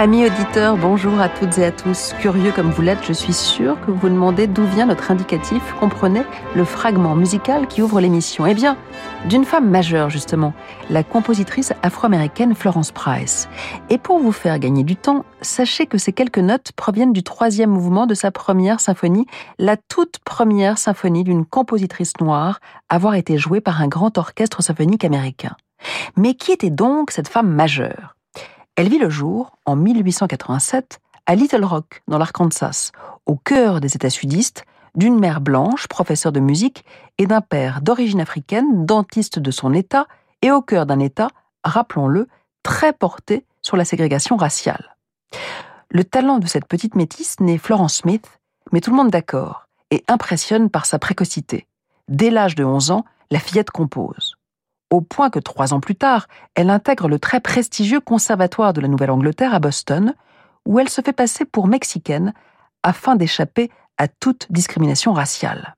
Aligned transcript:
Amis 0.00 0.24
auditeurs, 0.26 0.76
bonjour 0.76 1.20
à 1.20 1.28
toutes 1.28 1.58
et 1.58 1.64
à 1.64 1.72
tous. 1.72 2.14
Curieux 2.20 2.52
comme 2.52 2.70
vous 2.70 2.82
l'êtes, 2.82 3.04
je 3.04 3.12
suis 3.12 3.32
sûre 3.32 3.80
que 3.80 3.90
vous 3.90 3.98
vous 3.98 4.08
demandez 4.08 4.46
d'où 4.46 4.64
vient 4.64 4.86
notre 4.86 5.10
indicatif. 5.10 5.74
Comprenez 5.80 6.22
le 6.54 6.64
fragment 6.64 7.16
musical 7.16 7.66
qui 7.66 7.82
ouvre 7.82 8.00
l'émission. 8.00 8.46
Eh 8.46 8.54
bien, 8.54 8.76
d'une 9.28 9.44
femme 9.44 9.68
majeure 9.68 10.08
justement, 10.08 10.54
la 10.88 11.02
compositrice 11.02 11.72
afro-américaine 11.82 12.54
Florence 12.54 12.92
Price. 12.92 13.48
Et 13.90 13.98
pour 13.98 14.20
vous 14.20 14.30
faire 14.30 14.60
gagner 14.60 14.84
du 14.84 14.94
temps, 14.94 15.24
sachez 15.40 15.86
que 15.86 15.98
ces 15.98 16.12
quelques 16.12 16.38
notes 16.38 16.70
proviennent 16.76 17.12
du 17.12 17.24
troisième 17.24 17.70
mouvement 17.70 18.06
de 18.06 18.14
sa 18.14 18.30
première 18.30 18.78
symphonie, 18.78 19.26
la 19.58 19.76
toute 19.76 20.20
première 20.20 20.78
symphonie 20.78 21.24
d'une 21.24 21.44
compositrice 21.44 22.12
noire, 22.20 22.60
avoir 22.88 23.16
été 23.16 23.36
jouée 23.36 23.60
par 23.60 23.82
un 23.82 23.88
grand 23.88 24.16
orchestre 24.16 24.62
symphonique 24.62 25.04
américain. 25.04 25.56
Mais 26.16 26.34
qui 26.34 26.52
était 26.52 26.70
donc 26.70 27.10
cette 27.10 27.26
femme 27.26 27.52
majeure? 27.52 28.14
Elle 28.78 28.88
vit 28.88 28.98
le 28.98 29.10
jour, 29.10 29.56
en 29.66 29.74
1887, 29.74 31.00
à 31.26 31.34
Little 31.34 31.64
Rock, 31.64 32.04
dans 32.06 32.16
l'Arkansas, 32.16 32.92
au 33.26 33.34
cœur 33.34 33.80
des 33.80 33.96
États 33.96 34.08
sudistes, 34.08 34.64
d'une 34.94 35.18
mère 35.18 35.40
blanche, 35.40 35.88
professeure 35.88 36.30
de 36.30 36.38
musique, 36.38 36.84
et 37.18 37.26
d'un 37.26 37.40
père 37.40 37.80
d'origine 37.82 38.20
africaine, 38.20 38.86
dentiste 38.86 39.40
de 39.40 39.50
son 39.50 39.74
État, 39.74 40.06
et 40.42 40.52
au 40.52 40.62
cœur 40.62 40.86
d'un 40.86 41.00
État, 41.00 41.26
rappelons-le, 41.64 42.28
très 42.62 42.92
porté 42.92 43.44
sur 43.62 43.76
la 43.76 43.84
ségrégation 43.84 44.36
raciale. 44.36 44.94
Le 45.90 46.04
talent 46.04 46.38
de 46.38 46.46
cette 46.46 46.68
petite 46.68 46.94
métisse 46.94 47.40
naît 47.40 47.58
Florence 47.58 47.96
Smith, 47.96 48.38
mais 48.70 48.80
tout 48.80 48.90
le 48.90 48.96
monde 48.96 49.10
d'accord, 49.10 49.66
et 49.90 50.04
impressionne 50.06 50.70
par 50.70 50.86
sa 50.86 51.00
précocité. 51.00 51.66
Dès 52.06 52.30
l'âge 52.30 52.54
de 52.54 52.62
11 52.62 52.92
ans, 52.92 53.04
la 53.32 53.40
fillette 53.40 53.72
compose 53.72 54.37
au 54.90 55.00
point 55.00 55.30
que 55.30 55.38
trois 55.38 55.74
ans 55.74 55.80
plus 55.80 55.96
tard, 55.96 56.28
elle 56.54 56.70
intègre 56.70 57.08
le 57.08 57.18
très 57.18 57.40
prestigieux 57.40 58.00
Conservatoire 58.00 58.72
de 58.72 58.80
la 58.80 58.88
Nouvelle-Angleterre 58.88 59.54
à 59.54 59.58
Boston, 59.58 60.14
où 60.66 60.78
elle 60.78 60.88
se 60.88 61.00
fait 61.00 61.12
passer 61.12 61.44
pour 61.44 61.66
mexicaine 61.66 62.32
afin 62.82 63.16
d'échapper 63.16 63.70
à 63.98 64.08
toute 64.08 64.46
discrimination 64.50 65.12
raciale. 65.12 65.76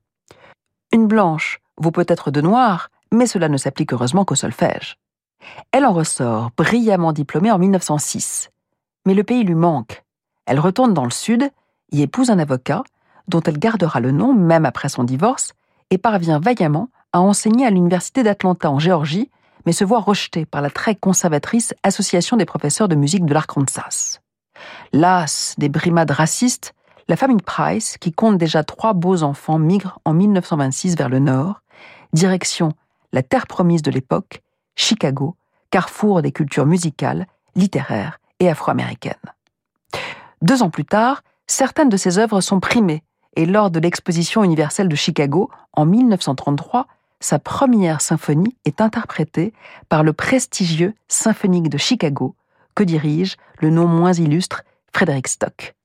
Une 0.93 1.07
blanche 1.07 1.59
vaut 1.77 1.91
peut-être 1.91 2.31
de 2.31 2.41
noir, 2.41 2.89
mais 3.11 3.25
cela 3.25 3.49
ne 3.49 3.57
s'applique 3.57 3.93
heureusement 3.93 4.25
qu'au 4.25 4.35
solfège. 4.35 4.97
Elle 5.71 5.85
en 5.85 5.93
ressort 5.93 6.51
brillamment 6.55 7.13
diplômée 7.13 7.51
en 7.51 7.57
1906. 7.57 8.49
Mais 9.05 9.13
le 9.13 9.23
pays 9.23 9.43
lui 9.43 9.55
manque. 9.55 10.03
Elle 10.45 10.59
retourne 10.59 10.93
dans 10.93 11.05
le 11.05 11.11
sud, 11.11 11.49
y 11.91 12.01
épouse 12.01 12.29
un 12.29 12.39
avocat, 12.39 12.83
dont 13.27 13.41
elle 13.41 13.57
gardera 13.57 13.99
le 13.99 14.11
nom 14.11 14.33
même 14.33 14.65
après 14.65 14.89
son 14.89 15.03
divorce, 15.03 15.53
et 15.89 15.97
parvient 15.97 16.39
vaillamment 16.39 16.89
a 17.13 17.21
enseigné 17.21 17.65
à 17.65 17.69
l'Université 17.69 18.23
d'Atlanta 18.23 18.69
en 18.71 18.79
Géorgie, 18.79 19.29
mais 19.65 19.71
se 19.71 19.83
voit 19.83 19.99
rejetée 19.99 20.45
par 20.45 20.61
la 20.61 20.69
très 20.69 20.95
conservatrice 20.95 21.73
Association 21.83 22.37
des 22.37 22.45
professeurs 22.45 22.87
de 22.87 22.95
musique 22.95 23.25
de 23.25 23.33
l'Arkansas. 23.33 24.19
Las 24.93 25.55
des 25.57 25.69
brimades 25.69 26.11
racistes, 26.11 26.73
la 27.07 27.15
famille 27.15 27.41
Price, 27.41 27.97
qui 27.97 28.11
compte 28.11 28.37
déjà 28.37 28.63
trois 28.63 28.93
beaux 28.93 29.23
enfants, 29.23 29.59
migre 29.59 29.99
en 30.05 30.13
1926 30.13 30.95
vers 30.95 31.09
le 31.09 31.19
nord, 31.19 31.61
direction 32.13 32.73
la 33.13 33.23
terre 33.23 33.47
promise 33.47 33.81
de 33.81 33.91
l'époque, 33.91 34.41
Chicago, 34.75 35.35
carrefour 35.69 36.21
des 36.21 36.31
cultures 36.31 36.65
musicales, 36.65 37.27
littéraires 37.55 38.19
et 38.39 38.49
afro-américaines. 38.49 39.13
Deux 40.41 40.63
ans 40.63 40.69
plus 40.69 40.85
tard, 40.85 41.23
certaines 41.47 41.89
de 41.89 41.97
ses 41.97 42.17
œuvres 42.17 42.41
sont 42.41 42.59
primées, 42.59 43.03
et 43.35 43.45
lors 43.45 43.71
de 43.71 43.79
l'exposition 43.79 44.43
universelle 44.43 44.87
de 44.87 44.95
Chicago, 44.95 45.49
en 45.73 45.85
1933, 45.85 46.87
sa 47.21 47.39
première 47.39 48.01
symphonie 48.01 48.57
est 48.65 48.81
interprétée 48.81 49.53
par 49.87 50.03
le 50.03 50.11
prestigieux 50.11 50.93
Symphonique 51.07 51.69
de 51.69 51.77
Chicago, 51.77 52.35
que 52.75 52.83
dirige 52.83 53.37
le 53.59 53.69
non 53.69 53.87
moins 53.87 54.13
illustre 54.13 54.63
Frédéric 54.91 55.29
Stock. 55.29 55.75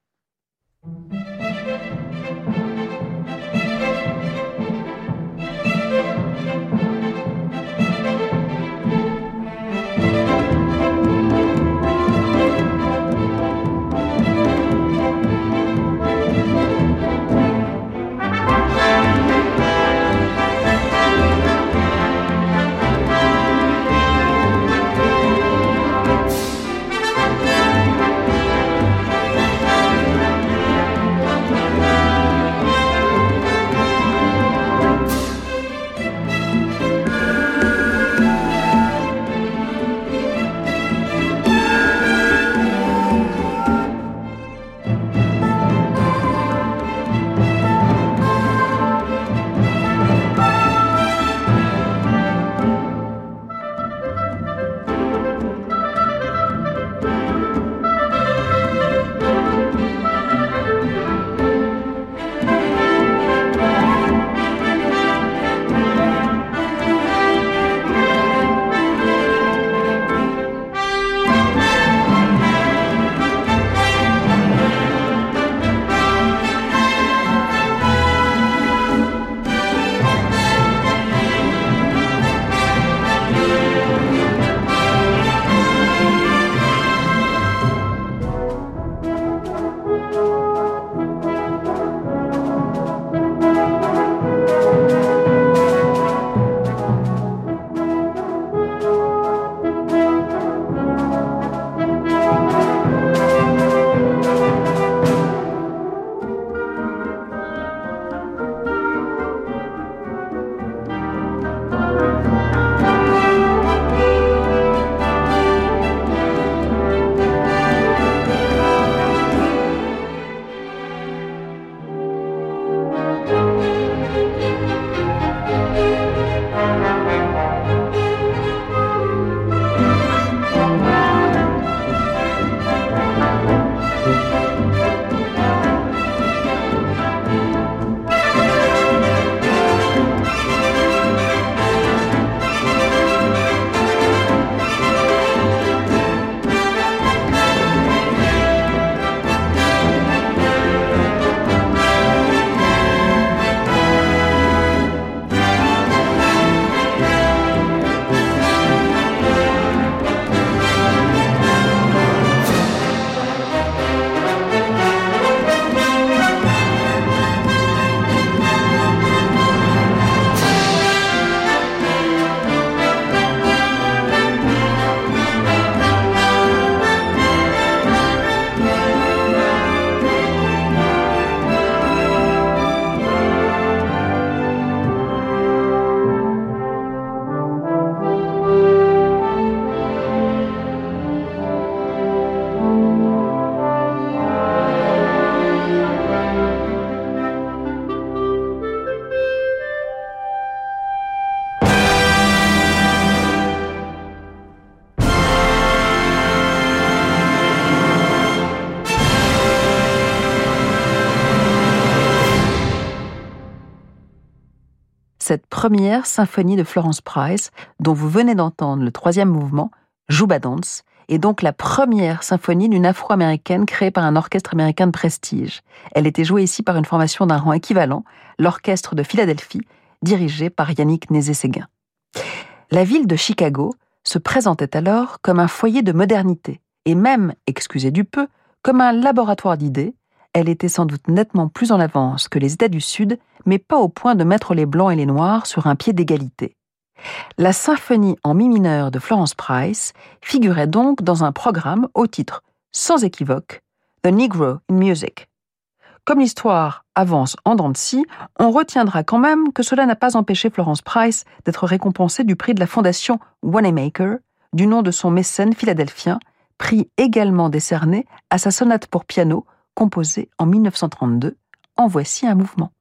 Première 215.57 216.05
symphonie 216.05 216.57
de 216.57 216.65
Florence 216.65 217.01
Price, 217.01 217.51
dont 217.81 217.95
vous 217.95 218.11
venez 218.11 218.35
d'entendre 218.35 218.85
le 218.85 218.93
troisième 218.93 219.31
mouvement, 219.31 219.71
Juba 220.07 220.39
Dance, 220.39 220.83
est 221.09 221.17
donc 221.17 221.41
la 221.41 221.55
première 221.55 222.25
symphonie 222.25 222.69
d'une 222.69 222.85
afro-américaine 222.85 223.65
créée 223.65 223.91
par 223.91 224.05
un 224.05 224.17
orchestre 224.17 224.53
américain 224.53 224.87
de 224.87 224.93
prestige. 224.93 225.63
Elle 225.93 226.07
était 226.07 226.25
jouée 226.25 226.43
ici 226.43 226.63
par 226.63 226.77
une 226.77 226.85
formation 226.85 227.25
d'un 227.25 227.39
rang 227.39 227.55
équivalent, 227.55 228.05
l'Orchestre 228.39 228.95
de 228.95 229.03
Philadelphie, 229.03 229.63
dirigé 230.03 230.51
par 230.51 230.79
Yannick 230.79 231.11
Nézé-Séguin. 231.11 231.69
La 232.71 232.85
ville 232.85 233.07
de 233.07 233.17
Chicago 233.17 233.73
se 234.05 234.19
présentait 234.19 234.77
alors 234.77 235.23
comme 235.23 235.41
un 235.41 235.49
foyer 235.49 235.81
de 235.81 235.93
modernité, 235.93 236.61
et 236.85 236.95
même, 236.95 237.33
excusez 237.47 237.91
du 237.91 238.05
peu, 238.05 238.29
comme 238.61 238.83
un 238.83 238.93
laboratoire 238.93 239.57
d'idées. 239.57 239.95
Elle 240.39 240.51
était 240.51 240.69
sans 240.69 240.85
doute 240.85 241.09
nettement 241.09 241.49
plus 241.49 241.73
en 241.73 241.81
avance 241.81 242.29
que 242.29 242.39
les 242.39 242.53
États 242.53 242.69
du 242.69 242.83
Sud, 242.83 243.19
mais 243.47 243.59
pas 243.59 243.79
au 243.79 243.89
point 243.89 244.15
de 244.15 244.23
mettre 244.23 244.53
les 244.53 244.67
Blancs 244.67 244.93
et 244.93 244.97
les 244.97 245.07
Noirs 245.07 245.47
sur 245.47 245.67
un 245.67 245.77
pied 245.77 245.95
d'égalité. 245.95 246.59
La 247.39 247.55
symphonie 247.55 248.19
en 248.23 248.35
mi 248.35 248.47
mineur 248.47 248.91
de 248.91 248.99
Florence 248.99 249.35
Price 249.35 249.95
figurait 250.21 250.67
donc 250.67 251.03
dans 251.03 251.25
un 251.25 251.33
programme 251.33 251.89
au 251.95 252.07
titre, 252.07 252.43
sans 252.71 253.03
équivoque, 253.03 253.63
The 254.03 254.09
Negro 254.09 254.59
in 254.69 254.75
Music. 254.75 255.27
Comme 256.05 256.21
l'histoire 256.21 256.85
avance 256.95 257.39
en 257.47 257.55
dents 257.55 257.71
de 257.71 257.77
scie, 257.79 258.05
on 258.39 258.51
retiendra 258.51 259.05
quand 259.05 259.19
même 259.19 259.55
que 259.55 259.63
cela 259.63 259.87
n'a 259.87 259.97
pas 259.97 260.17
empêché 260.19 260.51
Florence 260.51 260.83
Price 260.83 261.25
d'être 261.47 261.65
récompensée 261.65 262.25
du 262.25 262.37
prix 262.37 262.53
de 262.53 262.61
la 262.61 262.67
fondation 262.67 263.21
Wanamaker, 263.43 264.19
du 264.53 264.67
nom 264.67 264.83
de 264.83 264.91
son 264.91 265.11
mécène 265.11 265.55
philadelphien, 265.55 266.19
prix 266.59 266.91
également 266.99 267.49
décerné 267.49 268.05
à 268.29 268.37
sa 268.37 268.51
sonate 268.51 268.87
pour 268.87 269.07
piano, 269.07 269.47
composée 269.77 270.31
en 270.39 270.47
1932. 270.47 271.37
En 271.77 271.87
voici 271.87 272.27
un 272.27 272.35
mouvement. 272.35 272.73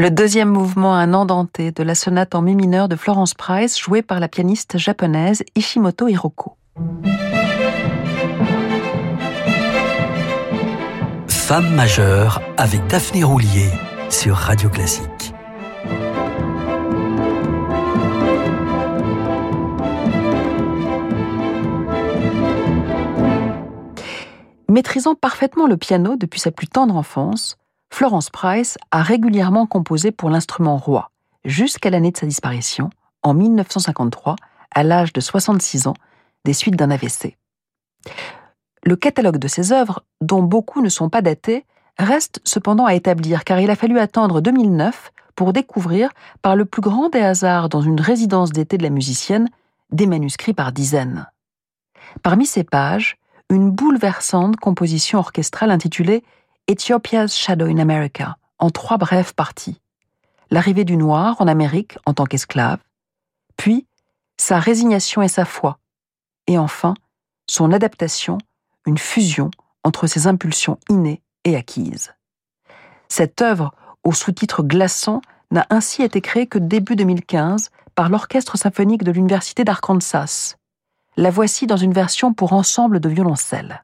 Le 0.00 0.10
deuxième 0.10 0.48
mouvement, 0.48 0.94
un 0.94 1.12
andante 1.12 1.60
de 1.60 1.82
la 1.82 1.94
sonate 1.94 2.34
en 2.34 2.40
mi 2.40 2.54
mineur 2.54 2.88
de 2.88 2.96
Florence 2.96 3.34
Price, 3.34 3.78
jouée 3.78 4.00
par 4.00 4.18
la 4.18 4.28
pianiste 4.28 4.78
japonaise 4.78 5.44
Ishimoto 5.56 6.08
Hiroko. 6.08 6.56
Femme 11.28 11.74
majeure 11.74 12.40
avec 12.56 12.86
Daphné 12.86 13.24
Roulier 13.24 13.68
sur 14.08 14.36
Radio 14.36 14.70
Classique. 14.70 15.34
Maîtrisant 24.70 25.14
parfaitement 25.14 25.66
le 25.66 25.76
piano 25.76 26.16
depuis 26.16 26.40
sa 26.40 26.50
plus 26.50 26.68
tendre 26.68 26.96
enfance, 26.96 27.58
Florence 27.90 28.30
Price 28.30 28.78
a 28.90 29.02
régulièrement 29.02 29.66
composé 29.66 30.10
pour 30.10 30.30
l'instrument 30.30 30.76
roi, 30.76 31.10
jusqu'à 31.44 31.90
l'année 31.90 32.12
de 32.12 32.16
sa 32.16 32.26
disparition, 32.26 32.90
en 33.22 33.34
1953, 33.34 34.36
à 34.74 34.82
l'âge 34.82 35.12
de 35.12 35.20
66 35.20 35.86
ans, 35.86 35.94
des 36.44 36.52
suites 36.52 36.76
d'un 36.76 36.90
AVC. 36.90 37.36
Le 38.84 38.96
catalogue 38.96 39.36
de 39.36 39.48
ses 39.48 39.72
œuvres, 39.72 40.04
dont 40.22 40.42
beaucoup 40.42 40.80
ne 40.80 40.88
sont 40.88 41.10
pas 41.10 41.20
datées, 41.20 41.66
reste 41.98 42.40
cependant 42.44 42.86
à 42.86 42.94
établir 42.94 43.44
car 43.44 43.60
il 43.60 43.70
a 43.70 43.76
fallu 43.76 43.98
attendre 43.98 44.40
2009 44.40 45.12
pour 45.34 45.52
découvrir, 45.52 46.10
par 46.42 46.56
le 46.56 46.64
plus 46.64 46.82
grand 46.82 47.08
des 47.08 47.20
hasards 47.20 47.68
dans 47.68 47.82
une 47.82 48.00
résidence 48.00 48.50
d'été 48.50 48.78
de 48.78 48.82
la 48.82 48.90
musicienne, 48.90 49.48
des 49.90 50.06
manuscrits 50.06 50.54
par 50.54 50.72
dizaines. 50.72 51.26
Parmi 52.22 52.46
ces 52.46 52.64
pages, 52.64 53.16
une 53.50 53.70
bouleversante 53.70 54.56
composition 54.56 55.18
orchestrale 55.18 55.70
intitulée 55.70 56.24
Ethiopia's 56.70 57.34
Shadow 57.34 57.66
in 57.66 57.78
America, 57.78 58.36
en 58.60 58.70
trois 58.70 58.96
brèves 58.96 59.34
parties. 59.34 59.80
L'arrivée 60.52 60.84
du 60.84 60.96
noir 60.96 61.34
en 61.40 61.48
Amérique 61.48 61.98
en 62.06 62.14
tant 62.14 62.26
qu'esclave, 62.26 62.78
puis 63.56 63.88
sa 64.36 64.60
résignation 64.60 65.20
et 65.20 65.26
sa 65.26 65.44
foi, 65.44 65.80
et 66.46 66.58
enfin 66.58 66.94
son 67.48 67.72
adaptation, 67.72 68.38
une 68.86 68.98
fusion 68.98 69.50
entre 69.82 70.06
ses 70.06 70.28
impulsions 70.28 70.78
innées 70.88 71.22
et 71.42 71.56
acquises. 71.56 72.14
Cette 73.08 73.42
œuvre, 73.42 73.74
au 74.04 74.12
sous-titre 74.12 74.62
glaçant, 74.62 75.22
n'a 75.50 75.66
ainsi 75.70 76.04
été 76.04 76.20
créée 76.20 76.46
que 76.46 76.60
début 76.60 76.94
2015 76.94 77.70
par 77.96 78.10
l'Orchestre 78.10 78.56
symphonique 78.56 79.02
de 79.02 79.10
l'Université 79.10 79.64
d'Arkansas. 79.64 80.54
La 81.16 81.32
voici 81.32 81.66
dans 81.66 81.76
une 81.76 81.92
version 81.92 82.32
pour 82.32 82.52
ensemble 82.52 83.00
de 83.00 83.08
violoncelle. 83.08 83.82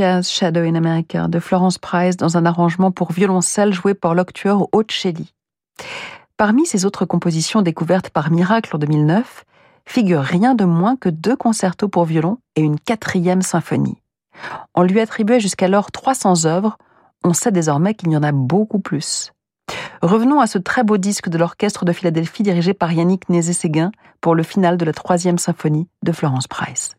Shadow 0.00 0.62
in 0.62 0.76
America 0.76 1.28
de 1.28 1.38
Florence 1.38 1.76
Price 1.76 2.16
dans 2.16 2.38
un 2.38 2.46
arrangement 2.46 2.90
pour 2.90 3.12
violoncelle 3.12 3.74
joué 3.74 3.92
par 3.92 4.14
l'octueur 4.14 4.66
Ocelli. 4.72 5.34
Parmi 6.38 6.64
ses 6.64 6.86
autres 6.86 7.04
compositions 7.04 7.60
découvertes 7.60 8.08
par 8.08 8.30
Miracle 8.30 8.74
en 8.74 8.78
2009, 8.78 9.44
figure 9.84 10.22
rien 10.22 10.54
de 10.54 10.64
moins 10.64 10.96
que 10.96 11.10
deux 11.10 11.36
concertos 11.36 11.88
pour 11.88 12.06
violon 12.06 12.38
et 12.56 12.62
une 12.62 12.80
quatrième 12.80 13.42
symphonie. 13.42 13.98
On 14.74 14.84
lui 14.84 15.00
attribuait 15.00 15.38
jusqu'alors 15.38 15.90
300 15.90 16.46
œuvres, 16.46 16.78
on 17.22 17.34
sait 17.34 17.52
désormais 17.52 17.92
qu'il 17.92 18.10
y 18.10 18.16
en 18.16 18.22
a 18.22 18.32
beaucoup 18.32 18.80
plus. 18.80 19.32
Revenons 20.00 20.40
à 20.40 20.46
ce 20.46 20.56
très 20.56 20.82
beau 20.82 20.96
disque 20.96 21.28
de 21.28 21.36
l'orchestre 21.36 21.84
de 21.84 21.92
Philadelphie 21.92 22.42
dirigé 22.42 22.72
par 22.72 22.90
Yannick 22.90 23.28
Nézé-Séguin 23.28 23.92
pour 24.22 24.34
le 24.34 24.44
final 24.44 24.78
de 24.78 24.86
la 24.86 24.94
troisième 24.94 25.36
symphonie 25.36 25.88
de 26.02 26.12
Florence 26.12 26.48
Price. 26.48 26.96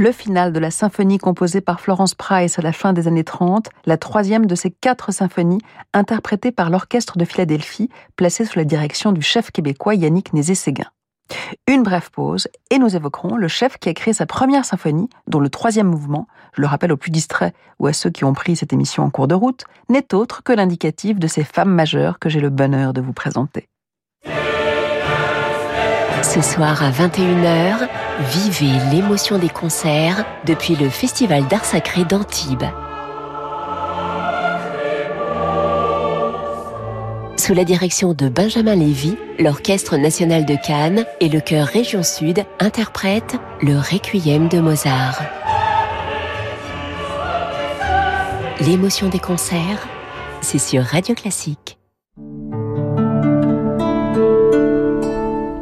Le 0.00 0.12
final 0.12 0.54
de 0.54 0.58
la 0.58 0.70
symphonie 0.70 1.18
composée 1.18 1.60
par 1.60 1.78
Florence 1.78 2.14
Price 2.14 2.58
à 2.58 2.62
la 2.62 2.72
fin 2.72 2.94
des 2.94 3.06
années 3.06 3.22
30, 3.22 3.68
la 3.84 3.98
troisième 3.98 4.46
de 4.46 4.54
ces 4.54 4.70
quatre 4.70 5.12
symphonies 5.12 5.60
interprétée 5.92 6.52
par 6.52 6.70
l'Orchestre 6.70 7.18
de 7.18 7.26
Philadelphie, 7.26 7.90
placé 8.16 8.46
sous 8.46 8.58
la 8.58 8.64
direction 8.64 9.12
du 9.12 9.20
chef 9.20 9.50
québécois 9.50 9.94
Yannick 9.94 10.32
Nézé-Séguin. 10.32 10.90
Une 11.66 11.82
brève 11.82 12.10
pause, 12.10 12.48
et 12.70 12.78
nous 12.78 12.96
évoquerons 12.96 13.36
le 13.36 13.46
chef 13.46 13.76
qui 13.76 13.90
a 13.90 13.94
créé 13.94 14.14
sa 14.14 14.24
première 14.24 14.64
symphonie, 14.64 15.10
dont 15.26 15.38
le 15.38 15.50
troisième 15.50 15.88
mouvement, 15.88 16.26
je 16.54 16.62
le 16.62 16.66
rappelle 16.66 16.92
aux 16.92 16.96
plus 16.96 17.10
distraits 17.10 17.54
ou 17.78 17.86
à 17.86 17.92
ceux 17.92 18.08
qui 18.08 18.24
ont 18.24 18.32
pris 18.32 18.56
cette 18.56 18.72
émission 18.72 19.02
en 19.02 19.10
cours 19.10 19.28
de 19.28 19.34
route, 19.34 19.64
n'est 19.90 20.14
autre 20.14 20.42
que 20.42 20.54
l'indicatif 20.54 21.18
de 21.18 21.26
ces 21.26 21.44
femmes 21.44 21.74
majeures 21.74 22.18
que 22.18 22.30
j'ai 22.30 22.40
le 22.40 22.48
bonheur 22.48 22.94
de 22.94 23.02
vous 23.02 23.12
présenter. 23.12 23.68
Ce 26.22 26.42
soir 26.42 26.82
à 26.82 26.90
21h, 26.90 27.88
vivez 28.20 28.72
l'émotion 28.92 29.38
des 29.38 29.48
concerts 29.48 30.24
depuis 30.46 30.76
le 30.76 30.90
Festival 30.90 31.46
d'art 31.48 31.64
sacré 31.64 32.04
d'Antibes. 32.04 32.64
Sous 37.36 37.54
la 37.54 37.64
direction 37.64 38.12
de 38.12 38.28
Benjamin 38.28 38.76
Lévy, 38.76 39.16
l'Orchestre 39.38 39.96
national 39.96 40.44
de 40.44 40.56
Cannes 40.56 41.04
et 41.20 41.28
le 41.30 41.40
Chœur 41.40 41.66
Région 41.66 42.02
Sud 42.02 42.44
interprètent 42.58 43.36
le 43.62 43.78
Requiem 43.78 44.48
de 44.48 44.60
Mozart. 44.60 45.22
L'émotion 48.60 49.08
des 49.08 49.20
concerts, 49.20 49.88
c'est 50.42 50.58
sur 50.58 50.82
Radio 50.82 51.14
Classique. 51.14 51.78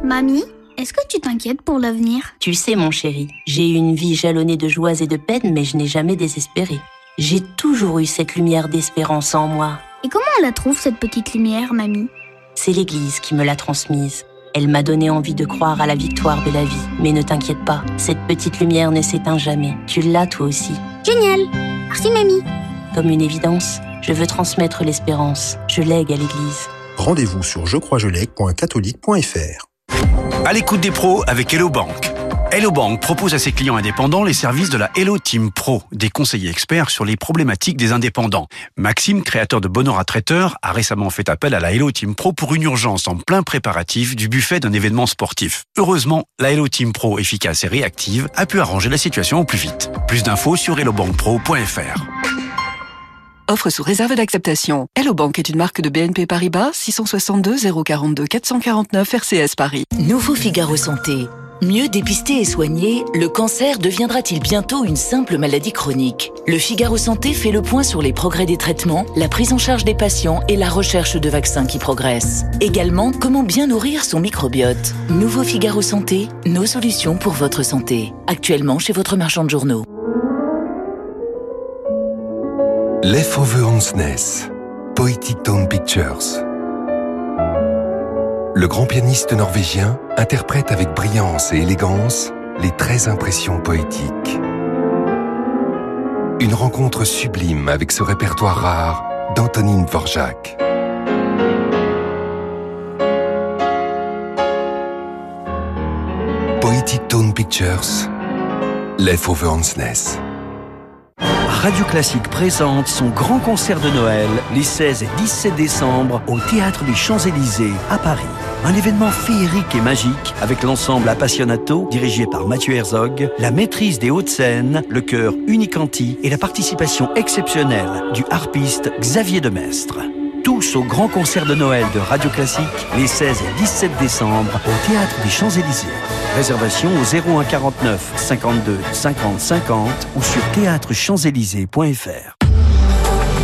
Mamie, 0.09 0.47
est-ce 0.79 0.94
que 0.94 1.07
tu 1.07 1.21
t'inquiètes 1.21 1.61
pour 1.61 1.79
l'avenir? 1.79 2.23
Tu 2.40 2.55
sais, 2.55 2.77
mon 2.77 2.90
chéri, 2.90 3.29
j'ai 3.47 3.68
eu 3.68 3.75
une 3.75 3.94
vie 3.94 4.14
jalonnée 4.14 4.57
de 4.57 4.66
joies 4.66 5.03
et 5.03 5.07
de 5.07 5.18
peines, 5.18 5.53
mais 5.53 5.64
je 5.64 5.77
n'ai 5.77 5.87
jamais 5.87 6.16
désespéré. 6.16 6.81
J'ai 7.18 7.40
toujours 7.59 7.99
eu 7.99 8.07
cette 8.07 8.35
lumière 8.35 8.71
d'espérance 8.71 9.35
en 9.35 9.49
moi. 9.49 9.79
Et 10.03 10.09
comment 10.09 10.25
on 10.38 10.42
la 10.42 10.53
trouve, 10.53 10.79
cette 10.79 10.97
petite 10.97 11.35
lumière, 11.35 11.75
mamie? 11.75 12.09
C'est 12.55 12.73
l'Église 12.73 13.21
qui 13.21 13.35
me 13.35 13.44
l'a 13.44 13.55
transmise. 13.55 14.25
Elle 14.55 14.68
m'a 14.68 14.83
donné 14.83 15.11
envie 15.11 15.35
de 15.35 15.44
croire 15.44 15.79
à 15.79 15.87
la 15.87 15.94
victoire 15.94 16.42
de 16.42 16.53
la 16.53 16.64
vie. 16.64 16.88
Mais 17.01 17.12
ne 17.12 17.21
t'inquiète 17.21 17.62
pas, 17.66 17.85
cette 17.99 18.27
petite 18.27 18.61
lumière 18.61 18.90
ne 18.90 19.03
s'éteint 19.03 19.37
jamais. 19.37 19.77
Tu 19.87 20.01
l'as 20.01 20.27
toi 20.27 20.47
aussi. 20.47 20.73
Génial 21.05 21.40
Merci, 21.88 22.11
mamie 22.11 22.42
Comme 22.94 23.11
une 23.11 23.21
évidence, 23.21 23.81
je 24.01 24.14
veux 24.14 24.27
transmettre 24.27 24.85
l'espérance. 24.85 25.59
Je 25.68 25.83
lègue 25.83 26.11
à 26.11 26.16
l'Église. 26.16 26.66
Rendez-vous 26.97 27.42
sur 27.42 27.66
jecroisjelègue.catholique.fr 27.66 29.68
À 30.49 30.55
l'écoute 30.55 30.81
des 30.81 30.91
pros 30.91 31.23
avec 31.27 31.53
Hello 31.53 31.69
Bank. 31.69 32.11
Hello 32.51 32.71
Bank 32.71 33.03
propose 33.03 33.35
à 33.35 33.39
ses 33.39 33.53
clients 33.53 33.77
indépendants 33.77 34.25
les 34.25 34.33
services 34.33 34.71
de 34.71 34.79
la 34.79 34.91
Hello 34.97 35.19
Team 35.19 35.53
Pro, 35.53 35.83
des 35.93 36.09
conseillers 36.09 36.49
experts 36.49 36.89
sur 36.89 37.05
les 37.05 37.17
problématiques 37.17 37.77
des 37.77 37.93
indépendants. 37.93 38.47
Maxime, 38.79 39.23
créateur 39.23 39.61
de 39.61 39.69
Bonheur 39.69 39.99
à 39.99 40.07
traiteur, 40.07 40.57
a 40.63 40.73
récemment 40.73 41.11
fait 41.11 41.29
appel 41.29 41.53
à 41.53 41.61
la 41.61 41.73
Hello 41.73 41.93
Team 41.93 42.15
Pro 42.15 42.33
pour 42.33 42.55
une 42.55 42.63
urgence 42.63 43.09
en 43.09 43.17
plein 43.17 43.43
préparatif 43.43 44.17
du 44.17 44.31
buffet 44.31 44.59
d'un 44.59 44.73
événement 44.73 45.05
sportif. 45.05 45.65
Heureusement, 45.77 46.25
la 46.39 46.51
Hello 46.51 46.67
Team 46.67 46.95
Pro, 46.95 47.19
efficace 47.19 47.65
et 47.65 47.69
réactive, 47.69 48.31
a 48.35 48.47
pu 48.47 48.59
arranger 48.59 48.89
la 48.89 48.97
situation 48.97 49.41
au 49.41 49.45
plus 49.45 49.59
vite. 49.59 49.91
Plus 50.09 50.23
d'infos 50.23 50.57
sur 50.57 50.81
hellobankpro.fr. 50.81 52.38
Offre 53.51 53.71
sous 53.71 53.83
réserve 53.83 54.15
d'acceptation. 54.15 54.89
Hello 54.95 55.15
Bank 55.15 55.39
est 55.39 55.49
une 55.49 55.57
marque 55.57 55.81
de 55.81 55.89
BNP 55.89 56.27
Paribas 56.27 56.69
662 56.75 57.57
042 57.83 58.27
449 58.27 59.15
RCS 59.15 59.55
Paris. 59.57 59.85
Nouveau 59.99 60.35
Figaro 60.35 60.77
Santé. 60.77 61.27
Mieux 61.63 61.89
dépister 61.89 62.43
et 62.43 62.45
soigner, 62.45 63.05
le 63.15 63.27
cancer 63.27 63.79
deviendra-t-il 63.79 64.41
bientôt 64.41 64.85
une 64.85 64.97
simple 64.97 65.39
maladie 65.39 65.73
chronique? 65.73 66.31
Le 66.47 66.59
Figaro 66.59 66.99
Santé 66.99 67.33
fait 67.33 67.51
le 67.51 67.63
point 67.63 67.83
sur 67.83 68.03
les 68.03 68.13
progrès 68.13 68.45
des 68.45 68.59
traitements, 68.59 69.07
la 69.17 69.29
prise 69.29 69.55
en 69.55 69.59
charge 69.59 69.85
des 69.85 69.95
patients 69.95 70.43
et 70.49 70.57
la 70.57 70.69
recherche 70.69 71.17
de 71.17 71.29
vaccins 71.31 71.65
qui 71.65 71.79
progressent. 71.79 72.45
Également, 72.61 73.13
comment 73.13 73.45
bien 73.45 73.67
nourrir 73.67 74.05
son 74.05 74.21
microbiote. 74.21 74.95
Nouveau 75.09 75.43
Figaro 75.43 75.81
Santé, 75.81 76.29
nos 76.45 76.67
solutions 76.67 77.17
pour 77.17 77.33
votre 77.33 77.65
santé. 77.65 78.13
Actuellement 78.27 78.79
chez 78.79 78.93
votre 78.93 79.17
marchand 79.17 79.45
de 79.45 79.51
journaux. 79.51 79.85
Leftover 83.05 83.63
Hansness, 83.63 84.51
Poetic 84.97 85.45
Tone 85.45 85.69
Pictures. 85.69 86.43
Le 88.55 88.67
grand 88.67 88.87
pianiste 88.87 89.33
norvégien 89.33 90.01
interprète 90.17 90.73
avec 90.73 90.95
brillance 90.95 91.53
et 91.53 91.59
élégance 91.59 92.33
les 92.61 92.73
13 92.73 93.09
impressions 93.09 93.61
poétiques. 93.61 94.41
Une 96.41 96.55
rencontre 96.55 97.05
sublime 97.05 97.69
avec 97.69 97.93
ce 97.93 98.03
répertoire 98.03 98.57
rare 98.57 99.05
d'Antonin 99.37 99.85
Dvorak. 99.85 100.59
Poetic 106.61 107.07
Tone 107.07 107.33
Pictures, 107.33 108.11
Leftover 108.99 109.47
Hansness. 109.47 110.19
Radio 111.61 111.85
Classique 111.85 112.29
présente 112.31 112.87
son 112.87 113.09
grand 113.09 113.40
concert 113.40 113.81
de 113.81 113.90
Noël 113.90 114.29
les 114.55 114.62
16 114.62 115.03
et 115.03 115.09
17 115.16 115.57
décembre 115.57 116.23
au 116.29 116.38
Théâtre 116.38 116.85
des 116.85 116.94
Champs-Élysées 116.94 117.73
à 117.90 117.99
Paris. 117.99 118.23
Un 118.64 118.75
événement 118.75 119.11
féerique 119.11 119.75
et 119.75 119.81
magique 119.81 120.35
avec 120.40 120.62
l'ensemble 120.62 121.09
Appassionato 121.09 121.88
dirigé 121.90 122.27
par 122.27 122.47
Mathieu 122.47 122.75
Herzog, 122.75 123.29
la 123.40 123.51
maîtrise 123.51 123.99
des 123.99 124.11
hautes 124.11 124.29
scènes, 124.29 124.85
le 124.88 125.01
chœur 125.01 125.35
Unicanti 125.49 126.16
et 126.23 126.31
la 126.31 126.38
participation 126.38 127.12
exceptionnelle 127.16 128.05
du 128.14 128.23
harpiste 128.31 128.92
Xavier 129.01 129.40
Demestre. 129.40 129.99
Tous 130.49 130.77
au 130.77 130.83
grand 130.83 131.09
concert 131.09 131.45
de 131.45 131.55
Noël 131.55 131.85
de 131.95 131.99
Radio 131.99 132.31
Classique 132.31 132.65
les 132.97 133.07
16 133.07 133.43
et 133.43 133.61
17 133.61 133.91
décembre 134.01 134.59
au 134.67 134.89
Théâtre 134.91 135.15
des 135.23 135.29
Champs-Élysées. 135.29 135.93
Réservation 136.37 136.89
au 136.89 137.39
01 137.39 137.45
49 137.45 138.15
52 138.17 138.79
50 138.93 139.39
50 139.39 139.91
ou 140.17 140.23
sur 140.23 140.43
théâtrechamps-élysées.fr. 140.53 142.38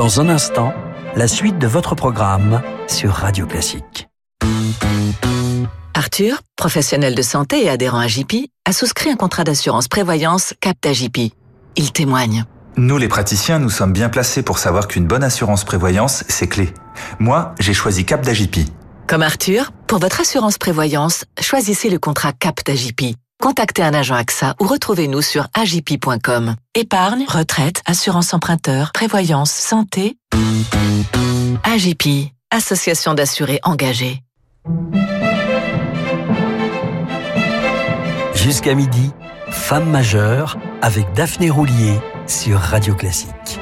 Dans 0.00 0.18
un 0.18 0.30
instant, 0.30 0.72
la 1.14 1.28
suite 1.28 1.58
de 1.58 1.66
votre 1.66 1.94
programme 1.94 2.62
sur 2.88 3.10
Radio 3.10 3.46
Classique. 3.46 4.08
Arthur, 5.92 6.40
professionnel 6.56 7.14
de 7.14 7.20
santé 7.20 7.64
et 7.64 7.68
adhérent 7.68 7.98
à 7.98 8.08
JP, 8.08 8.46
a 8.64 8.72
souscrit 8.72 9.10
un 9.10 9.16
contrat 9.16 9.44
d'assurance 9.44 9.88
prévoyance 9.88 10.54
Capta 10.62 10.94
JP. 10.94 11.34
Il 11.76 11.92
témoigne. 11.92 12.46
Nous, 12.78 12.96
les 12.96 13.08
praticiens, 13.08 13.58
nous 13.58 13.68
sommes 13.68 13.92
bien 13.92 14.08
placés 14.08 14.42
pour 14.42 14.56
savoir 14.56 14.88
qu'une 14.88 15.06
bonne 15.06 15.22
assurance 15.22 15.64
prévoyance, 15.64 16.24
c'est 16.28 16.48
clé. 16.48 16.72
Moi, 17.18 17.54
j'ai 17.60 17.74
choisi 17.74 18.06
Cap 18.06 18.24
d'AJP. 18.24 18.60
Comme 19.06 19.20
Arthur, 19.20 19.70
pour 19.86 19.98
votre 19.98 20.22
assurance 20.22 20.56
prévoyance, 20.56 21.26
choisissez 21.38 21.90
le 21.90 21.98
contrat 21.98 22.32
Cap 22.32 22.64
d'AJP. 22.64 23.16
Contactez 23.40 23.82
un 23.82 23.94
agent 23.94 24.14
AXA 24.14 24.54
ou 24.60 24.66
retrouvez-nous 24.66 25.22
sur 25.22 25.48
agip.com. 25.54 26.56
Épargne, 26.74 27.24
retraite, 27.26 27.80
assurance 27.86 28.34
emprunteur, 28.34 28.92
prévoyance, 28.92 29.50
santé. 29.50 30.18
AGP, 31.64 32.32
Association 32.50 33.14
d'assurés 33.14 33.60
engagés. 33.62 34.22
Jusqu'à 38.34 38.74
midi, 38.74 39.10
Femme 39.50 39.88
majeure 39.90 40.58
avec 40.82 41.10
Daphné 41.14 41.50
Roulier 41.50 41.98
sur 42.26 42.58
Radio 42.58 42.94
Classique. 42.94 43.58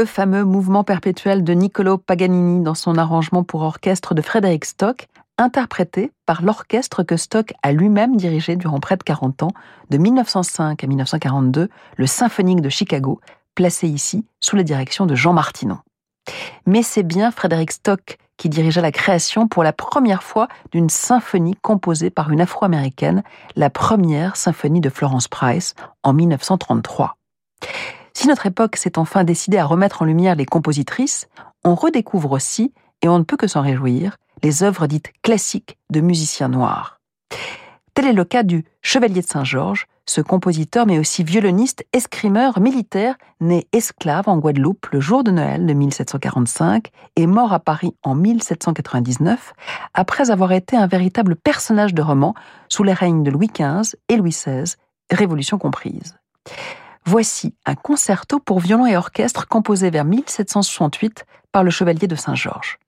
Le 0.00 0.06
fameux 0.06 0.44
mouvement 0.44 0.82
perpétuel 0.82 1.44
de 1.44 1.52
Niccolo 1.52 1.98
Paganini 1.98 2.64
dans 2.64 2.74
son 2.74 2.96
arrangement 2.96 3.44
pour 3.44 3.60
orchestre 3.60 4.14
de 4.14 4.22
Frédéric 4.22 4.64
Stock, 4.64 5.08
interprété 5.36 6.10
par 6.24 6.40
l'orchestre 6.40 7.02
que 7.02 7.18
Stock 7.18 7.52
a 7.62 7.72
lui-même 7.72 8.16
dirigé 8.16 8.56
durant 8.56 8.80
près 8.80 8.96
de 8.96 9.02
40 9.02 9.42
ans, 9.42 9.52
de 9.90 9.98
1905 9.98 10.82
à 10.82 10.86
1942, 10.86 11.68
le 11.98 12.06
Symphonique 12.06 12.62
de 12.62 12.70
Chicago, 12.70 13.20
placé 13.54 13.88
ici 13.88 14.24
sous 14.40 14.56
la 14.56 14.62
direction 14.62 15.04
de 15.04 15.14
Jean 15.14 15.34
Martinon. 15.34 15.76
Mais 16.64 16.82
c'est 16.82 17.02
bien 17.02 17.30
Frédéric 17.30 17.70
Stock 17.70 18.16
qui 18.38 18.48
dirigea 18.48 18.80
la 18.80 18.92
création 18.92 19.48
pour 19.48 19.62
la 19.62 19.74
première 19.74 20.22
fois 20.22 20.48
d'une 20.72 20.88
symphonie 20.88 21.56
composée 21.60 22.08
par 22.08 22.30
une 22.30 22.40
afro-américaine, 22.40 23.22
la 23.54 23.68
première 23.68 24.36
symphonie 24.36 24.80
de 24.80 24.88
Florence 24.88 25.28
Price 25.28 25.74
en 26.02 26.14
1933. 26.14 27.18
Si 28.12 28.26
notre 28.26 28.46
époque 28.46 28.76
s'est 28.76 28.98
enfin 28.98 29.24
décidée 29.24 29.58
à 29.58 29.64
remettre 29.64 30.02
en 30.02 30.04
lumière 30.04 30.34
les 30.34 30.46
compositrices, 30.46 31.28
on 31.64 31.74
redécouvre 31.74 32.32
aussi, 32.32 32.72
et 33.02 33.08
on 33.08 33.18
ne 33.18 33.24
peut 33.24 33.36
que 33.36 33.46
s'en 33.46 33.62
réjouir, 33.62 34.16
les 34.42 34.62
œuvres 34.62 34.86
dites 34.86 35.12
classiques 35.22 35.78
de 35.90 36.00
musiciens 36.00 36.48
noirs. 36.48 37.00
Tel 37.94 38.06
est 38.06 38.12
le 38.12 38.24
cas 38.24 38.42
du 38.42 38.64
Chevalier 38.82 39.20
de 39.20 39.26
Saint-Georges, 39.26 39.86
ce 40.06 40.20
compositeur 40.20 40.86
mais 40.86 40.98
aussi 40.98 41.22
violoniste, 41.22 41.84
escrimeur 41.92 42.58
militaire, 42.60 43.16
né 43.40 43.66
esclave 43.72 44.28
en 44.28 44.38
Guadeloupe 44.38 44.86
le 44.92 45.00
jour 45.00 45.22
de 45.22 45.30
Noël 45.30 45.66
de 45.66 45.72
1745 45.72 46.90
et 47.16 47.26
mort 47.26 47.52
à 47.52 47.60
Paris 47.60 47.94
en 48.02 48.14
1799, 48.14 49.52
après 49.94 50.30
avoir 50.30 50.52
été 50.52 50.76
un 50.76 50.86
véritable 50.86 51.36
personnage 51.36 51.94
de 51.94 52.02
roman 52.02 52.34
sous 52.68 52.82
les 52.82 52.92
règnes 52.92 53.22
de 53.22 53.30
Louis 53.30 53.50
XV 53.52 53.96
et 54.08 54.16
Louis 54.16 54.30
XVI, 54.30 54.74
Révolution 55.10 55.58
comprise. 55.58 56.16
Voici 57.06 57.54
un 57.66 57.74
concerto 57.74 58.38
pour 58.38 58.60
violon 58.60 58.86
et 58.86 58.96
orchestre 58.96 59.48
composé 59.48 59.90
vers 59.90 60.04
1768 60.04 61.24
par 61.52 61.64
le 61.64 61.70
chevalier 61.70 62.06
de 62.06 62.16
Saint-Georges. 62.16 62.78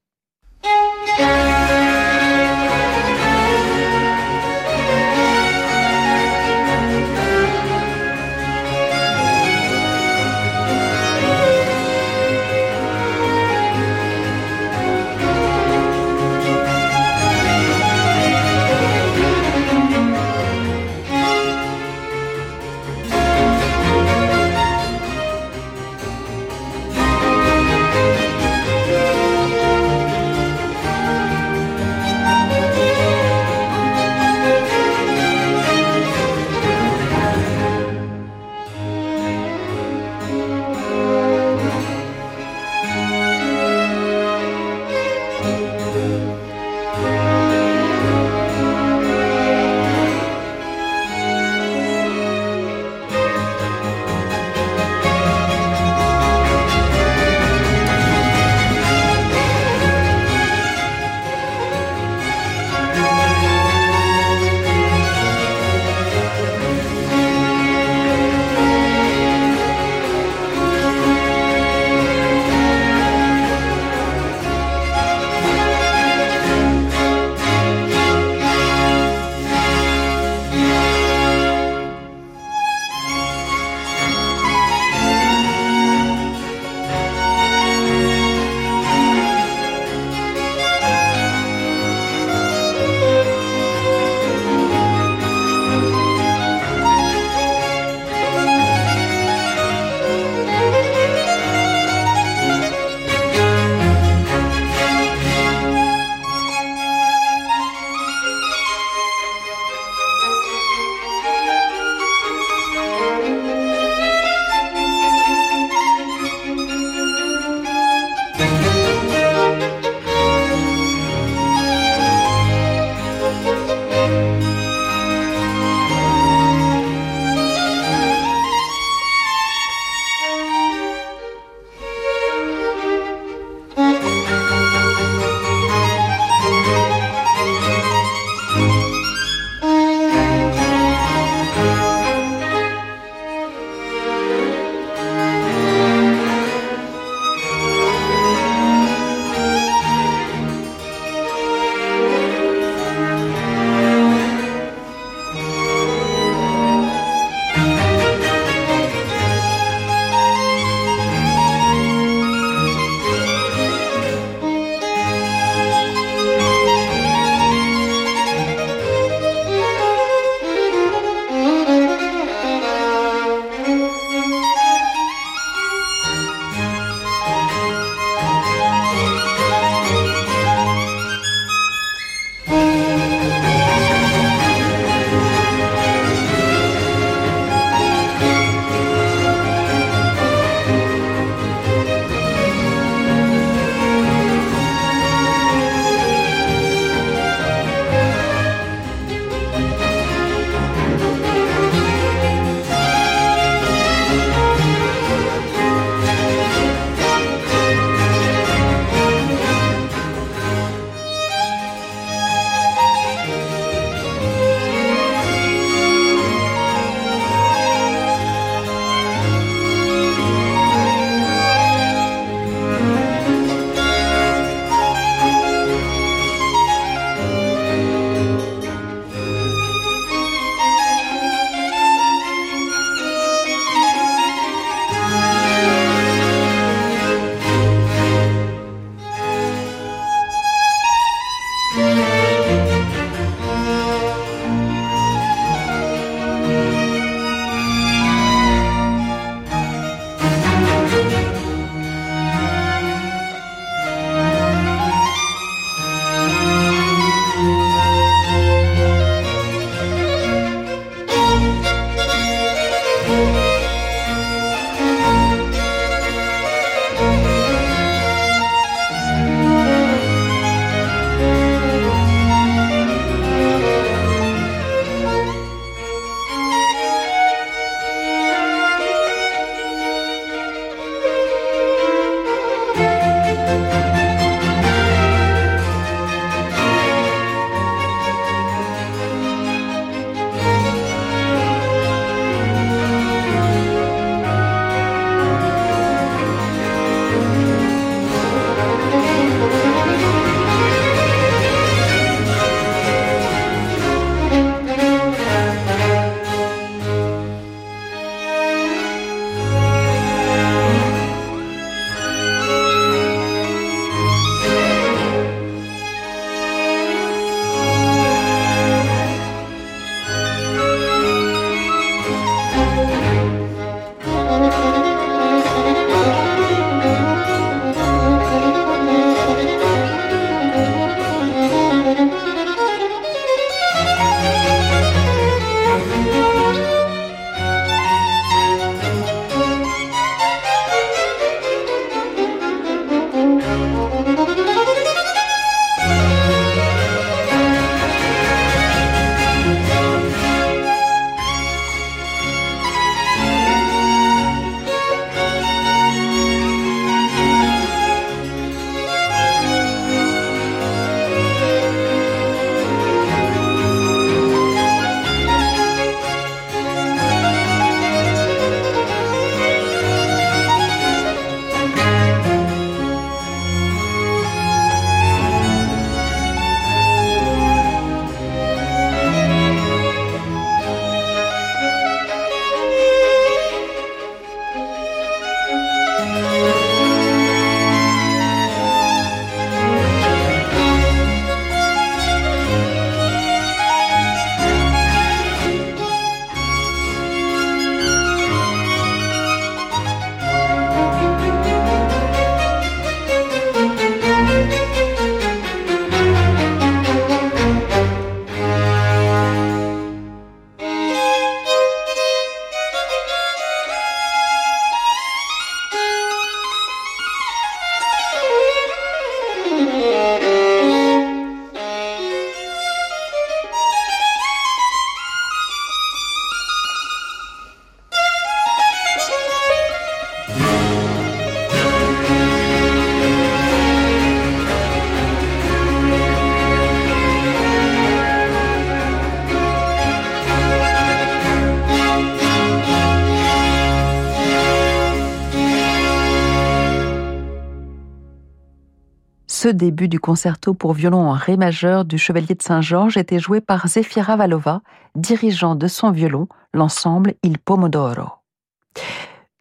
Début 449.53 449.88
du 449.88 450.00
concerto 450.00 450.55
pour 450.55 450.72
violon 450.72 451.11
en 451.11 451.12
ré 451.12 451.36
majeur 451.36 451.84
du 451.84 451.98
Chevalier 451.98 452.34
de 452.34 452.42
Saint-Georges 452.42 452.96
était 452.96 453.18
joué 453.18 453.40
par 453.40 453.68
Zefira 453.68 454.16
Valova, 454.16 454.62
dirigeant 454.94 455.55
de 455.55 455.68
son 455.68 455.90
violon 455.90 456.26
l'ensemble 456.55 457.14
Il 457.22 457.38
Pomodoro. 457.38 458.09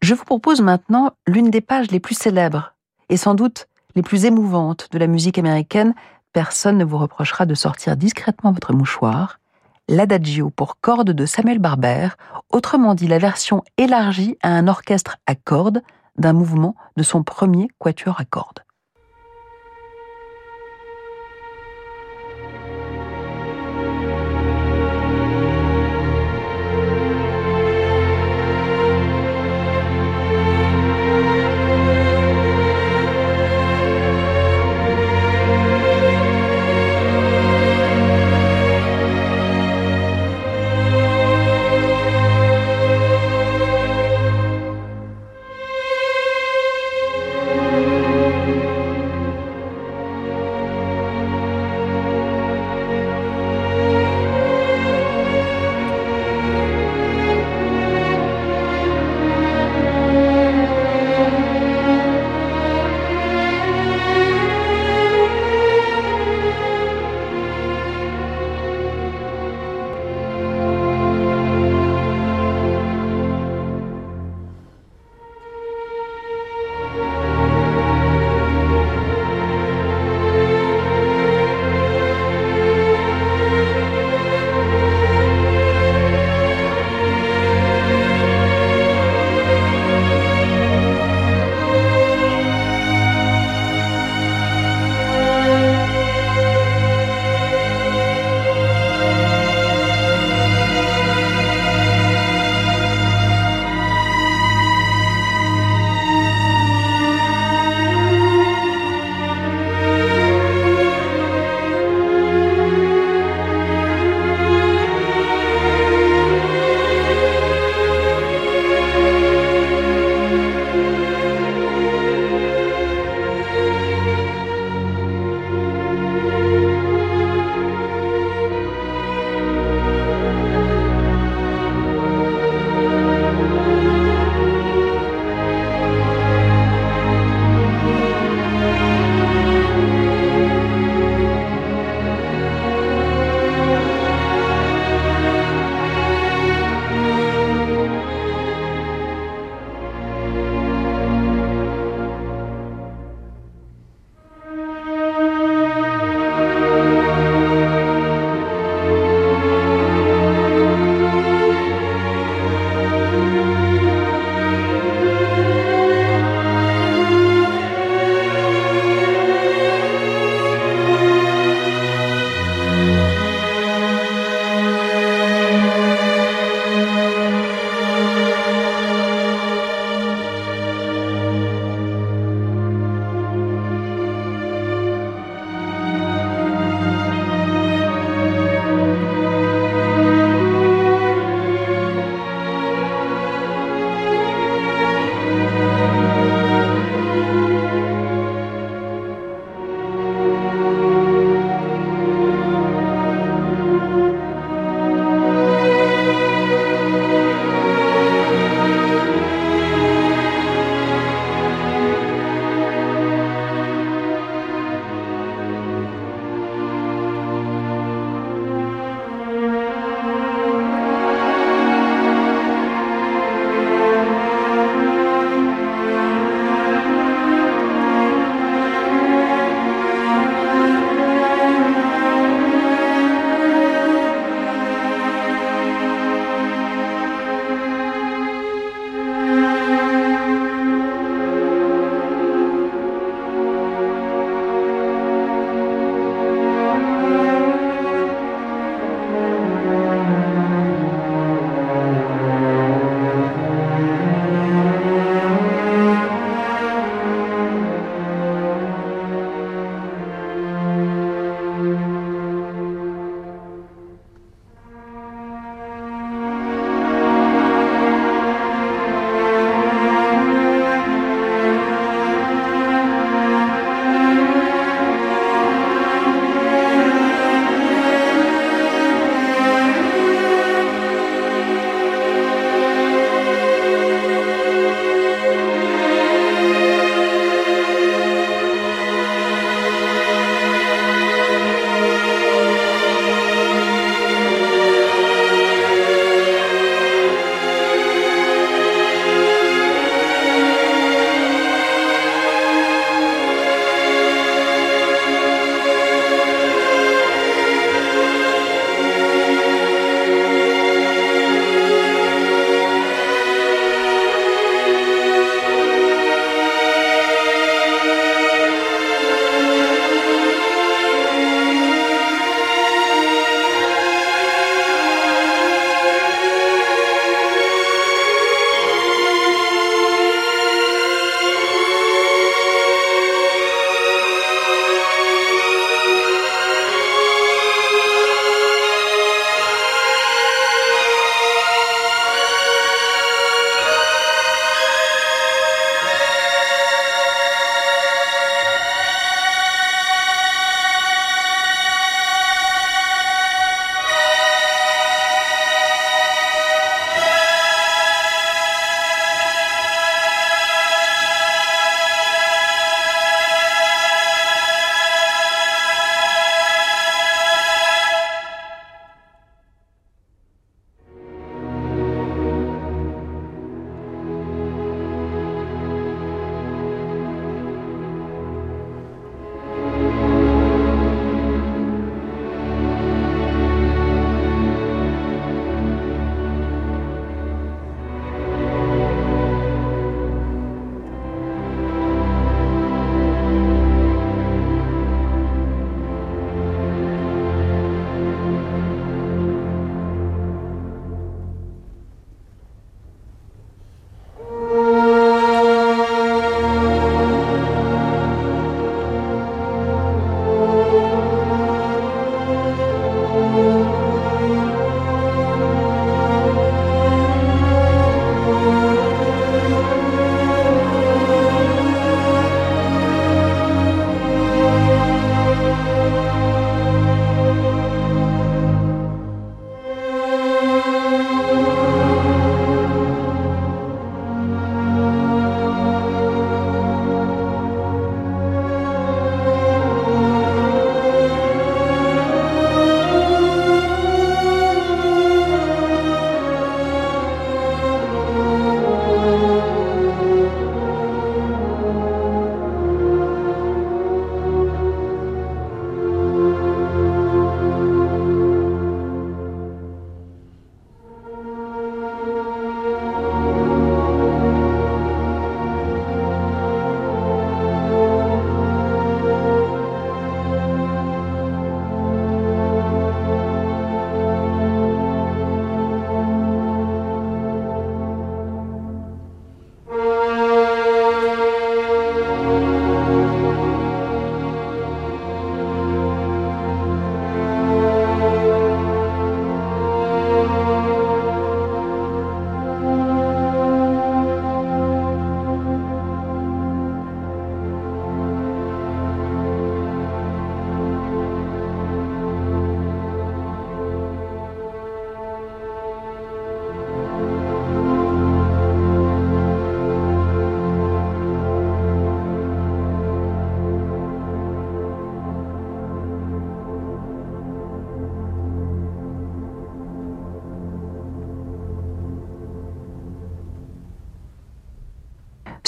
Je 0.02 0.14
vous 0.14 0.26
propose 0.26 0.62
maintenant 0.62 1.12
l'une 1.28 1.50
des 1.50 1.62
pages 1.62 1.92
les 1.92 2.00
plus 2.00 2.16
célèbres 2.16 2.74
et 3.10 3.18
sans 3.18 3.36
doute 3.36 3.68
les 3.96 4.02
plus 4.02 4.26
émouvantes 4.26 4.88
de 4.92 4.98
la 4.98 5.08
musique 5.08 5.38
américaine. 5.38 5.94
Personne 6.34 6.78
ne 6.78 6.86
vous 6.86 6.98
reprochera 6.98 7.46
de 7.46 7.56
sortir 7.56 7.96
discrètement 7.96 8.52
votre 8.52 8.74
mouchoir. 8.74 9.40
L'adagio 9.88 10.50
pour 10.50 10.80
cordes 10.80 11.12
de 11.12 11.26
Samuel 11.26 11.60
Barber, 11.60 12.10
autrement 12.50 12.96
dit 12.96 13.08
la 13.08 13.18
version 13.18 13.64
élargie 13.78 14.38
à 14.42 14.50
un 14.50 14.68
orchestre 14.68 15.18
à 15.26 15.36
cordes 15.36 15.82
d'un 16.18 16.34
mouvement 16.34 16.76
de 16.98 17.04
son 17.04 17.24
premier 17.24 17.68
quatuor 17.80 18.20
à 18.20 18.26
cordes. 18.26 18.60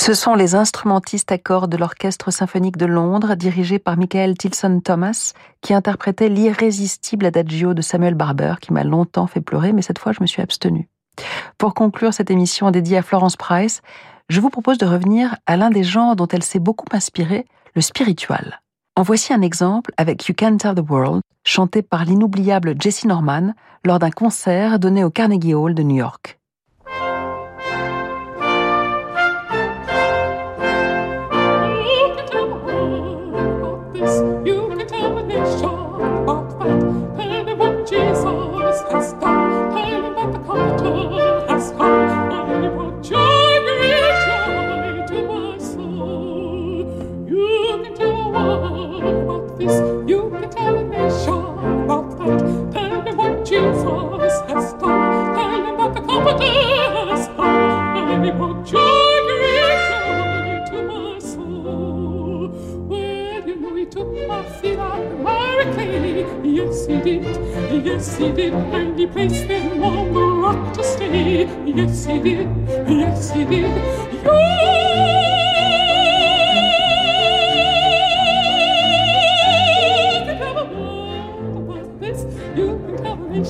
Ce 0.06 0.14
sont 0.14 0.36
les 0.36 0.54
instrumentistes 0.54 1.32
à 1.32 1.38
cordes 1.38 1.72
de 1.72 1.78
l'Orchestre 1.78 2.30
symphonique 2.30 2.76
de 2.76 2.86
Londres, 2.86 3.36
dirigé 3.36 3.80
par 3.80 3.96
Michael 3.96 4.38
Tilson 4.38 4.82
Thomas, 4.84 5.32
qui 5.62 5.74
interprétait 5.74 6.28
l'irrésistible 6.28 7.26
adagio 7.26 7.74
de 7.74 7.82
Samuel 7.82 8.14
Barber, 8.14 8.56
qui 8.60 8.74
m'a 8.74 8.84
longtemps 8.84 9.28
fait 9.28 9.40
pleurer, 9.40 9.72
mais 9.72 9.82
cette 9.82 10.00
fois 10.00 10.12
je 10.12 10.20
me 10.20 10.26
suis 10.26 10.42
abstenue. 10.42 10.90
Pour 11.58 11.74
conclure 11.74 12.14
cette 12.14 12.32
émission 12.32 12.70
dédiée 12.70 12.98
à 12.98 13.02
Florence 13.02 13.38
Price, 13.38 13.82
je 14.28 14.42
vous 14.42 14.50
propose 14.50 14.78
de 14.78 14.86
revenir 14.86 15.38
à 15.46 15.56
l'un 15.56 15.70
des 15.70 15.86
genres 15.86 16.18
dont 16.18 16.28
elle 16.28 16.44
s'est 16.44 16.60
beaucoup 16.60 16.88
inspirée, 16.92 17.46
le 17.74 17.80
spiritual. 17.80 18.60
En 18.98 19.04
voici 19.04 19.32
un 19.32 19.42
exemple 19.42 19.94
avec 19.96 20.28
You 20.28 20.36
Can 20.38 20.58
Tell 20.58 20.76
the 20.76 20.84
World, 20.86 21.22
chanté 21.46 21.82
par 21.82 22.04
l'inoubliable 22.04 22.76
Jesse 22.78 23.06
Norman 23.06 23.54
lors 23.86 24.00
d'un 24.00 24.12
concert 24.12 24.80
donné 24.80 25.06
au 25.06 25.10
Carnegie 25.10 25.54
Hall 25.54 25.74
de 25.74 25.84
New 25.84 25.96
York. 25.96 26.42
Yes, 66.64 66.88
he 66.88 66.96
did, 67.02 67.24
yes 67.86 68.18
he 68.18 68.32
did, 68.32 68.54
and 68.54 68.98
he 68.98 69.06
placed 69.06 69.50
them 69.50 69.84
on 69.84 70.14
the 70.14 70.22
rock 70.22 70.74
to 70.76 70.82
stay. 70.82 71.46
Yes, 71.66 72.06
he 72.06 72.20
did, 72.20 72.48
yes, 72.88 73.34
he 73.34 73.44
did. 73.44 73.70
You 82.56 82.80
can 82.86 83.04
tell 83.04 83.18
the 83.18 83.44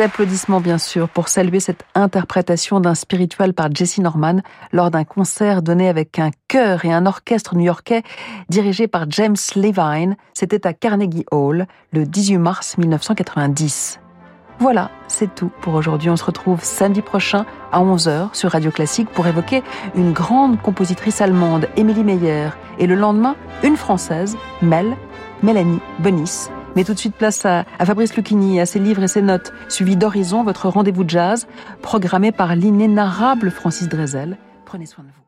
Applaudissements 0.00 0.60
bien 0.60 0.78
sûr 0.78 1.08
pour 1.08 1.28
saluer 1.28 1.60
cette 1.60 1.84
interprétation 1.94 2.80
d'un 2.80 2.94
spiritual 2.94 3.54
par 3.54 3.68
Jesse 3.72 3.98
Norman 3.98 4.40
lors 4.72 4.90
d'un 4.90 5.04
concert 5.04 5.62
donné 5.62 5.88
avec 5.88 6.18
un 6.18 6.30
chœur 6.48 6.84
et 6.84 6.92
un 6.92 7.06
orchestre 7.06 7.54
new-yorkais 7.54 8.02
dirigé 8.48 8.88
par 8.88 9.06
James 9.10 9.36
Levine. 9.56 10.16
C'était 10.32 10.66
à 10.66 10.72
Carnegie 10.72 11.24
Hall 11.30 11.66
le 11.92 12.06
18 12.06 12.38
mars 12.38 12.78
1990. 12.78 14.00
Voilà, 14.58 14.90
c'est 15.08 15.34
tout 15.34 15.50
pour 15.60 15.74
aujourd'hui. 15.74 16.10
On 16.10 16.16
se 16.16 16.24
retrouve 16.24 16.62
samedi 16.62 17.02
prochain 17.02 17.44
à 17.72 17.80
11h 17.80 18.34
sur 18.34 18.52
Radio 18.52 18.70
Classique 18.70 19.08
pour 19.10 19.26
évoquer 19.26 19.62
une 19.94 20.12
grande 20.12 20.60
compositrice 20.60 21.20
allemande, 21.20 21.68
Émilie 21.76 22.04
Meyer, 22.04 22.48
et 22.78 22.86
le 22.86 22.94
lendemain, 22.94 23.36
une 23.62 23.76
française, 23.76 24.36
Mel, 24.62 24.96
Mélanie 25.42 25.80
Bonis. 25.98 26.48
Mais 26.76 26.84
tout 26.84 26.94
de 26.94 26.98
suite, 26.98 27.14
place 27.14 27.44
à, 27.46 27.64
Fabrice 27.84 28.16
Lucchini, 28.16 28.60
à 28.60 28.66
ses 28.66 28.78
livres 28.78 29.02
et 29.02 29.08
ses 29.08 29.22
notes, 29.22 29.52
suivi 29.68 29.96
d'Horizon, 29.96 30.42
votre 30.42 30.68
rendez-vous 30.68 31.04
jazz, 31.06 31.46
programmé 31.82 32.32
par 32.32 32.56
l'inénarrable 32.56 33.50
Francis 33.50 33.88
Drezel. 33.88 34.36
Prenez 34.64 34.86
soin 34.86 35.04
de 35.04 35.10
vous. 35.10 35.23